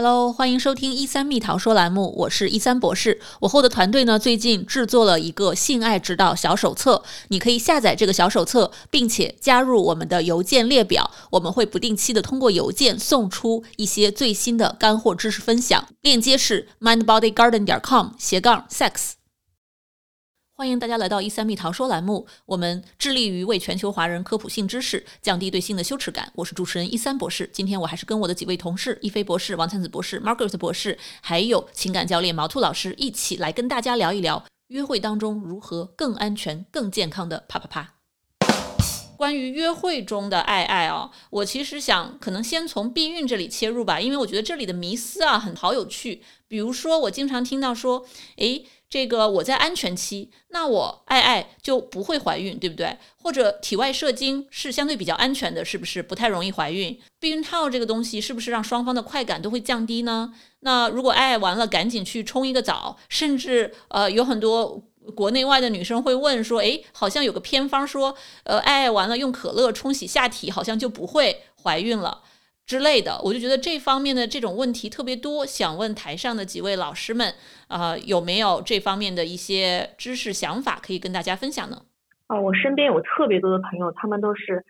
[0.00, 3.20] Hello，欢迎收听一三蜜桃说栏目，我是一三博士。
[3.40, 15.88] 我后的团队呢，最近制作了一个性爱指导小手册，你可以下载这个小手册，并且加入我们的邮件列表，我们会不定期的通过邮件送出一些最新的干货知识分享。
[16.02, 19.17] 链接是 mindbodygarden 点 com 斜杠 sex。
[20.58, 26.32] 欢迎大家来到一三蜜桃说栏目，我们致力于为全球华人科普性知识，降低对性的羞耻感。
[26.34, 37.97] 我是主持人一三博士，今天我还是跟我的几位同事一飞博士、王灿子博士、Margaret 博士，还有情感教练毛兔老师一起来跟大家聊一聊约会当中如何更安全、更健康的啪啪啪。
[39.18, 46.22] 关于约会中的爱爱哦，我其实想可能先从避孕这里切入吧，因为我觉得这里的迷思啊很好有趣。
[46.46, 48.64] 比如说，我经常听到说，诶。
[48.90, 52.96] 这个我在安全期，那我爱爱就不会怀孕，对不对？
[53.22, 56.98] 或者体外射精是相对比较安全的，是不是不太容易怀孕？
[57.20, 60.32] 避孕套这个东西是不是让双方的快感都会降低呢？
[60.60, 64.82] 那如果爱爱完了，赶紧去冲一个澡，甚至呃有很多
[65.14, 68.14] 国内外的女生会问说，诶，好像有个偏方说，
[68.44, 72.22] 呃爱爱完了用可乐冲洗下体，好像就不会怀孕了。
[72.66, 77.32] 之类的，我就觉得这方面的这种问题特别多，想问台上的几位老师们，
[77.68, 81.80] 呃，有没有这方面的一些知识想法可以跟大家分享呢？
[82.26, 84.62] 啊，我身边有特别多的朋友，他们都是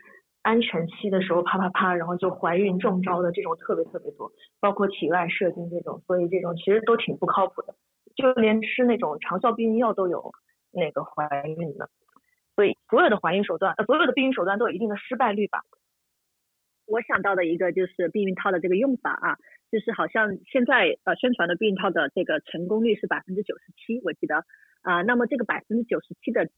[0.42, 7.74] 安全期的时候啪啪啪，然后就怀孕中招的这种特别特别多，包括体外射精这种，所以这种其实都挺不靠谱的，
[8.18, 10.32] 就连吃那种长效避孕药都有
[10.72, 11.88] 那个怀孕的，
[12.56, 15.62] 所以所有的怀孕手段，呃，所有的避孕手段都有一定的失败率吧。
[16.84, 19.36] 我想到的一个就是避孕套的这个用法啊，
[19.70, 24.44] 就是好像现在呃宣传的避孕套的这个成功率是百分之九十七，我记得
[24.82, 26.50] 啊，那么这个百分之九十七的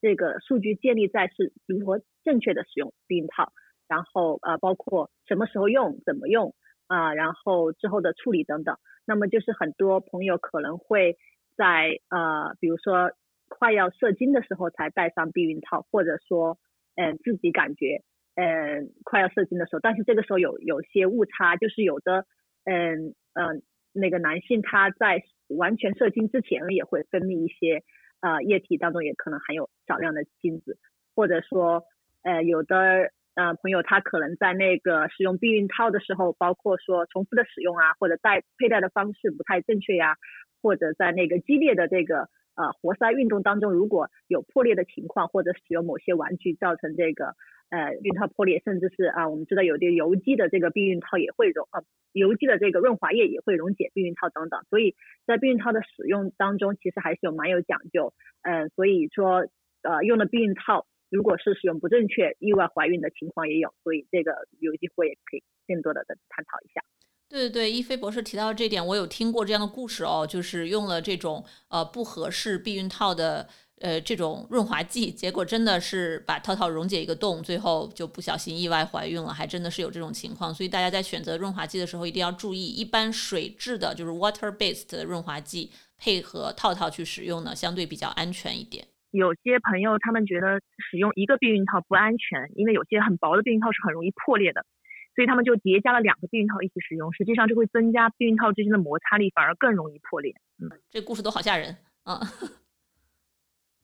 [0.00, 3.52] 这个数据建立在是如何正确的使用避孕套，
[3.86, 6.54] 然后呃包括什么时候用、怎么用
[6.86, 8.76] 啊，然后之后的处理等等。
[9.06, 11.16] 那么就是很多朋友可能会
[11.56, 13.12] 在呃比如说
[13.48, 16.58] 快要射精的时候才戴上避孕套，或者说
[16.96, 18.02] 嗯自己感觉。
[18.36, 22.26] 嗯，快要射精的时候，但是这个时候有有些误差，就是有的，
[22.64, 23.62] 嗯嗯，
[23.92, 27.84] 那个男性他在完全射精之前也会分泌一些
[28.20, 30.78] 呃液体，当中也可能含有少量的精子，
[31.14, 31.84] 或者说
[32.24, 40.16] 呃有的呃朋友他可能在那个使用避孕套的时候，包括说重复的使用啊，或者戴佩戴的方式不太正确呀，
[40.62, 47.34] 或者在那个激烈的这个呃活塞运动当中，如果有破裂的情况，或者使用某些玩具造成这个。
[47.70, 54.94] 呃，避孕套破裂，甚至是啊，我们知道有的油基的这个避孕套也会溶，呃，油基的这个润滑液也会溶解避孕套等等，所以
[55.26, 58.12] 在避孕套的使用当中，其实还是有蛮有讲究，
[58.42, 59.48] 嗯，所以说
[59.82, 66.82] 呃，用的避孕套如果是使用不正确，意外怀孕的情况也有，所以这个有机会也可以更多的的探讨一下。
[67.28, 73.48] 对对对，一菲博士提到这点，我有听过这样的故事哦，就是用了这种呃不合适避孕套的。
[73.80, 80.54] 呃，这种润滑剂，结果真的是把套套溶解一个洞，最后就不小心意外怀孕了，还真的是有这种情况。
[80.54, 88.86] 所以大家在选择润滑剂的时候一定要注意，一般水质的，就是 water-based 的润滑剂配合套套去使用呢，相对比较安全一点。
[89.14, 90.60] 有些朋友他们觉得
[90.90, 94.66] 使用一个避孕套不安全，因为有些很薄的避孕套是很容易破裂的，
[95.14, 100.34] 所以他们就叠加了两个避孕套一起使用，实际上这会增加避孕套之间的摩擦力，反而更容易破裂。
[100.58, 102.18] 嗯，这故事都好吓人啊。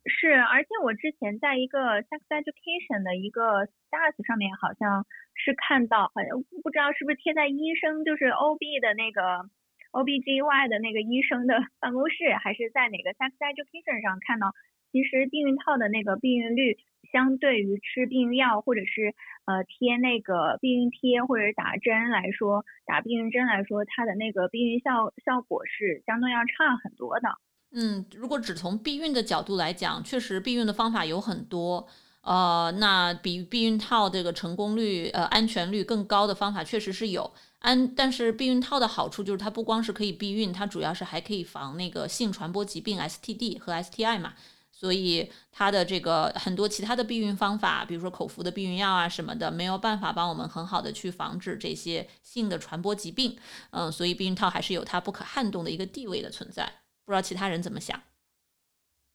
[0.07, 9.47] 是，而且我之前在一个 sex education 的一个 stats 上面，好像是看到，好像不知道是不是贴在医生，就是 OB 的那个
[9.93, 14.55] OBGY 的那个医生的办公室，还是在哪个 sex education 上看到，
[14.93, 16.79] 其实避孕套的那个避孕率，
[17.13, 19.15] 相对于吃避孕药或者是
[19.47, 27.29] 呃贴那个避孕贴或者打针来说，打避孕针来说，它的那个避孕效效果是相对要差很多的。
[27.73, 31.87] 嗯，如果只从避孕的角度来讲，确实避孕的方法有很多，
[32.23, 37.33] 呃，那比避孕套这个成功率、呃安全率更高的方法确实是有。
[37.61, 44.33] 安，但是避孕套的好处就是它不光是可以避孕，它主要是还可以防那个性传播疾病 STD 和 STI 嘛。
[44.81, 53.37] 所以它的这个很多其他的避孕方法，比如说口服的避孕药啊什么的，没有办法帮我们很好的去防止这些性的传播疾病。
[53.73, 56.65] 嗯，所以避孕套还是有它不可撼动的一个地位的存在。
[57.05, 58.01] 不知道其他人怎么想？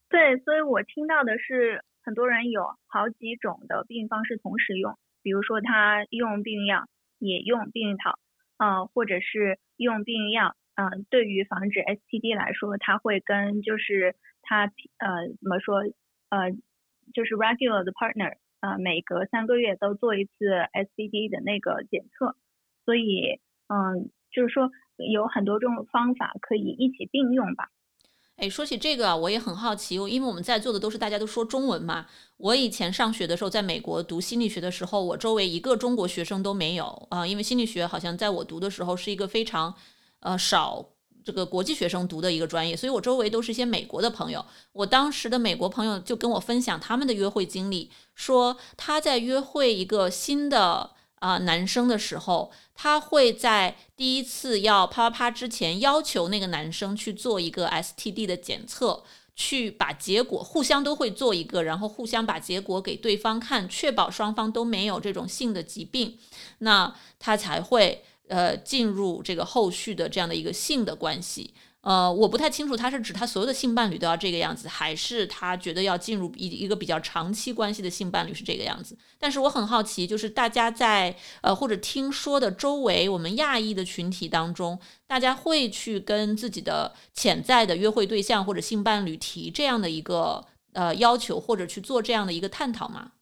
[0.08, 6.86] 对，所以我听到的是很多人有好几种的避孕方式同时用，比如说他用避孕药，
[7.18, 8.20] 也用避孕套，
[8.58, 14.66] 呃，或者是用避孕药，嗯，对于防止 STD 来说，他会跟就是他
[14.98, 15.80] 呃怎么说
[16.30, 16.52] 呃
[17.12, 22.36] 就是 regular 的 partner，呃，每隔三个月都做一次 STD 的那个检测，
[22.84, 24.10] 所以嗯。
[24.28, 27.70] 就是说有很多种方法可以一起并用吧。
[28.36, 32.04] 哎，说起这个，我也很好奇，因为我们在座的都是大家都说中文嘛。
[32.36, 39.72] 我以前上学的时候，在美国读心理学的时候，我周围一个中国学生都没有啊，因为心理学好像在我读的时候是一个非常
[40.26, 40.84] 呃少
[41.24, 44.44] 这个国际学生读的一个专业，所以我周围都是一些美国的朋友。
[44.72, 50.90] 我当时的美国朋友就跟我分享他们的约会经历，说他在约会一个新的。
[51.18, 59.02] 啊，男生的时候，他会在第一次要啪啪啪之前，要求那个男生去做一个 STD 的检测，
[59.34, 66.18] 去把结果互相都会做一个，然后互相把结果给对方看，确保双方都没有这种性的疾病，
[66.58, 71.54] 那他才会呃进入这个后续的这样的一个性的关系。
[71.82, 78.98] 呃，我不太清楚他是指他所有的性伴侣都要这个样子，还是他觉得要进入一一个比较长期关系的性伴侣是这个样子。
[79.20, 84.76] 但是我很好奇，就是大家在呃或者听说的周围，我们亚裔的群体当中，
[85.06, 93.12] 大家会去跟自己的潜在的约会对象或者性伴侣提这样的一个呃要求，或者去做这样的一个探讨吗？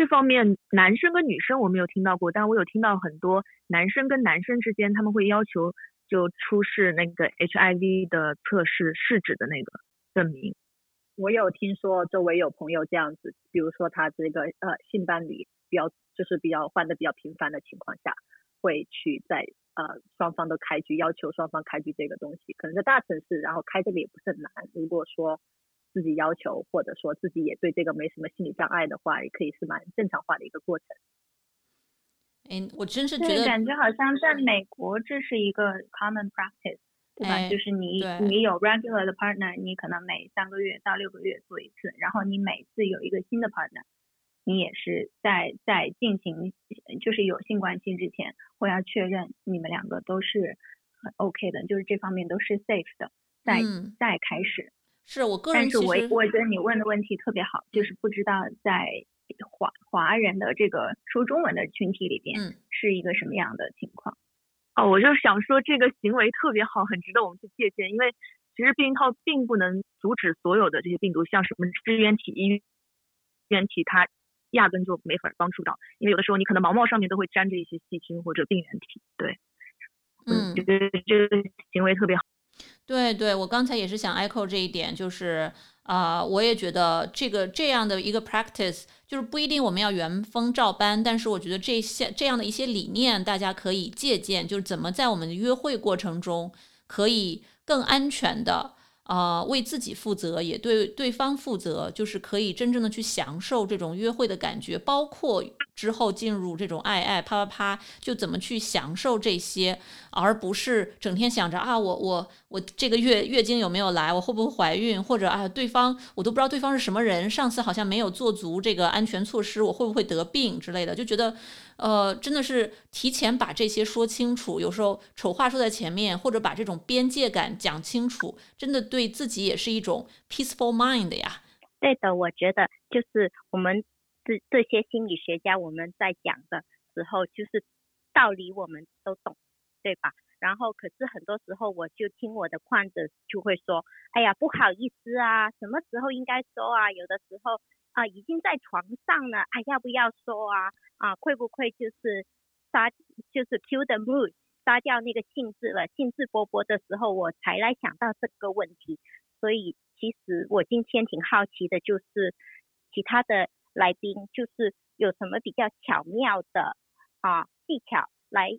[0.00, 5.74] 这方面男生跟女生我没有听到过，但我有听到很多男生跟男生之间他们会要求。
[6.10, 9.78] 就出示那个 HIV 的测试试纸的那个
[10.12, 10.56] 证明。
[11.14, 18.12] 我有听说周围有朋友这样子，比如说他这个呃性伴侣比较就是比较换的比较频繁的情况下，
[18.60, 22.54] 会去在呃双方都开具，要求双方开具这个东西。
[22.54, 24.50] 可能在大城市，然后开这个也不是很难。
[24.74, 25.40] 如果说
[25.92, 30.86] 自己要求，或者说自己也对这个没什么心理障碍的话，也可以是蛮正常化的一个过程。
[32.48, 36.80] 哎，我真是觉得感觉好像在美国这是一个 common practice，
[37.14, 37.48] 对吧？
[37.48, 43.84] 就是你你有 regular 的 partner，你可能每三个月到六个月做一次，然后你每次有一个新的 partner，
[44.44, 46.52] 你也是在在进行
[47.00, 50.56] 就是有性关系之前，我要确认你们两个都是
[51.02, 53.12] 很 OK 的，就是这方面都是 safe 的，
[53.44, 53.60] 再
[54.00, 54.72] 再开始。
[55.10, 59.04] 是我个人，但是我我觉得你问的问题特别好，就是不知道在。
[59.48, 62.36] 华华人的这个说中文的群体里边，
[62.68, 64.18] 是一个什么样的情况？
[64.74, 67.90] 哦，我就想说这个行为特别好，很值得我们去借鉴。
[67.90, 68.12] 因为
[68.56, 72.60] 其实避孕套并不能阻止所有的这些病毒，像什么支原体、衣
[73.48, 74.08] 原体，它
[74.50, 75.78] 压根就没法帮助到。
[75.98, 79.00] 因为有的时候你可能毛毛上面都会粘着一些细菌或者病原体。
[79.16, 79.38] 对，
[80.26, 81.42] 嗯，觉得这个
[81.72, 82.22] 行为特别好。
[82.90, 85.52] 对对，我刚才也是想 echo 这一点，就是
[85.84, 96.50] 啊，我也觉得这个这样的一个 practice，就是不一定我们要原封照搬，但是我觉得这些这样的一些理念，大家可以借鉴，就是怎么在我们的约会过程中
[96.88, 98.72] 可以更安全的。
[99.10, 109.80] 啊，为自己负责，也对对方负责，就是可以真正的去享受这种约会的感觉，包括之后进入这种爱爱啪啪啪，就怎么去享受这些，
[110.10, 121.34] 而不是整天想着啊，我我我这个月月经有没有来，我会不会怀孕，或者啊，对方我都不知道对方是什么人，上次好像没有做足这个安全措施，我会不会得病之类的，就觉得。
[121.82, 131.40] 呃，真的是提前把这些说清楚，有时候丑话说在前面，或者把这种边界感讲清楚，真的对对自己也是一种 peaceful mind 呀。
[131.80, 133.82] 对的，我觉得就是我们
[134.24, 136.60] 这这些心理学家我们在讲的
[136.92, 137.64] 时候，就是
[138.12, 139.38] 道理我们都懂，
[139.82, 140.12] 对吧？
[140.38, 146.92] 然后可是很多时候我就听我的患者就会说，哎呀，不好意思啊，什么时候应该说啊？
[146.92, 147.58] 有的时候。
[147.92, 150.70] 啊，已经在床上了，啊，要不要说啊？
[150.98, 152.24] 啊，会不会就是
[152.70, 152.88] 杀，
[153.32, 154.32] 就是 kill the mood，
[154.64, 155.86] 杀掉那个兴致了？
[155.96, 158.98] 兴致勃勃的时候，我才来想到这个问题。
[159.40, 162.34] 所以，其实我今天挺好奇的，就是
[162.92, 166.76] 其他的来宾，就是有什么比较巧妙的
[167.20, 168.50] 啊技巧来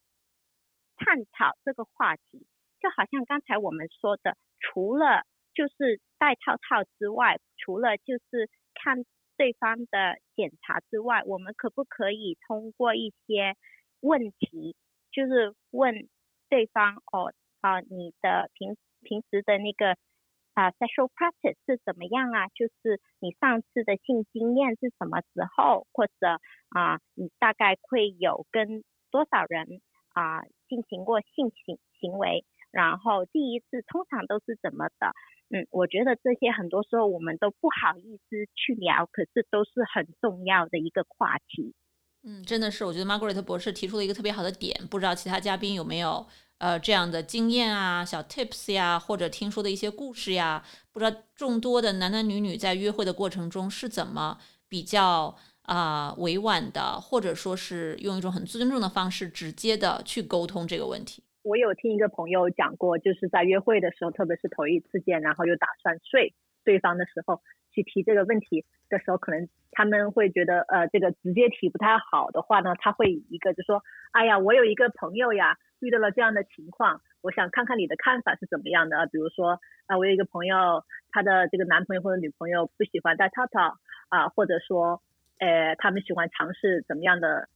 [0.98, 2.46] 探讨这个话题？
[2.80, 9.06] 就好像刚才我们说的，除了就是戴套套之外，除了就是看。
[9.38, 13.56] 对方的检查之外，我们可不可以通过一些
[14.00, 14.76] 问题，
[15.12, 16.08] 就是问
[16.50, 19.98] 对方哦啊，你的平平时的那个
[20.54, 22.48] 啊 sexual practice 是怎么样啊？
[22.50, 26.40] 就是你上次的性经验是什么时候，或者
[26.70, 29.82] 啊，你大概会有跟多少人
[30.14, 32.46] 啊进行过性行行为？
[32.72, 35.12] 然后第一次通常都是怎么的？
[35.54, 41.76] 嗯，我觉得这些很多时候我们都不好意思去聊，可是都是很重要的一个话题。
[42.24, 46.26] 嗯，真的是，我觉得 Margaret 博士提出了一个特别好的点，不知道其他嘉宾有没有
[46.60, 50.64] 呃这样的经验啊、小 tips 呀，或者听说的一些故事呀？
[50.92, 54.38] 不知道众多的男男女女在约会的过程中是怎么
[54.68, 55.38] 比较。
[55.64, 61.24] 啊委婉的，或者说是用一种很尊重的方式，直接的去沟通这个问题。
[61.44, 67.42] 我有听一个朋友讲过，就是在约会的时候，特别是头一次见，然后又打算睡对方的时候，
[67.72, 79.08] 去提这个问题的时候，可能他们会觉得，呃，这个直接提不太好的话呢，他会一个就说，哎呀，我有一个朋友呀，遇到了这样的情况，我想看看你的看法是怎么样的。
[79.12, 83.78] 比如说，啊，我有一个朋友，他的这个男朋友或者女朋友不喜欢戴套套
[84.10, 85.02] 啊，或者说，
[85.40, 87.48] 呃，他们喜欢尝试怎么样的。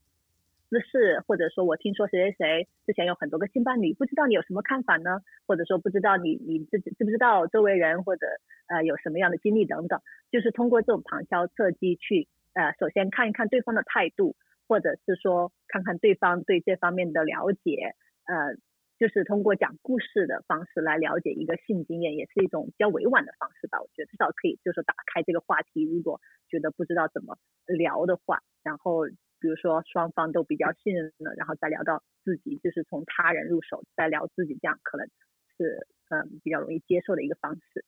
[0.75, 5.21] 姿势，或者说我听说谁谁谁之前有很多个性伴侣，不知道你有什么看法呢？
[5.47, 8.27] 或者说不知道你你自己知不知道周围人或者
[8.67, 10.01] 呃有什么样的经历等等，
[10.31, 14.35] 就是通过这种旁敲侧击去呃首先看一看对方的态度，
[14.67, 18.55] 或者是说看看对方对这方面的了解，呃
[18.99, 23.79] 就是通过讲故事的方式来了解一个性经验，也是一种比较委婉的方式吧。
[23.79, 29.05] 我觉得至少可以就是打开这个话题，如果觉得不知道怎么聊的话，然后。
[29.45, 35.05] 比如说双方都比较信任了，然后再聊到自己，就是从他人入手，再聊自己，这样可能
[35.55, 37.85] 是嗯比较容易接受的一个方式。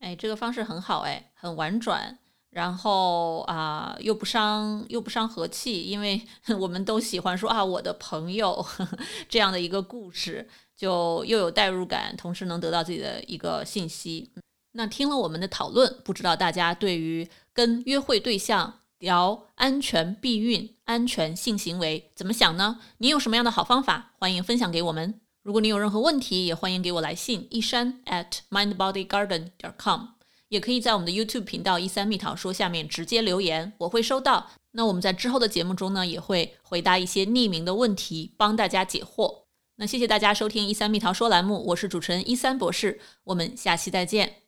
[0.00, 2.18] 哎，这个方式很好，哎，很婉转，
[2.50, 6.20] 然后啊又不伤又不伤和气，因为
[6.58, 8.60] 我们都喜欢说啊我的朋友
[9.30, 14.32] 这样的一个故事，就又有代入感，同时能得到自己的一个信息。
[14.72, 18.80] 那听了我们的讨论，不知道大家对于跟约会对象。
[19.02, 22.78] 聊安全避孕、安全性行为怎么想呢？
[22.98, 24.12] 你有什么样的好方法？
[24.20, 25.20] 欢迎分享给我们。
[25.42, 30.02] 如果你有任何问题，也欢迎给我来信一山 at mindbodygarden 点 com，
[30.50, 34.52] 也可以在我们的 YouTube 频道一三蜜桃说下面直接留言，我会收到。
[34.70, 39.46] 那我们在之后的节目中呢，也会回答一些匿名的问题，帮大家解惑。
[39.74, 44.41] 那谢谢大家收听一三蜜桃说栏目，我是主持人一三博士，我们下期再见。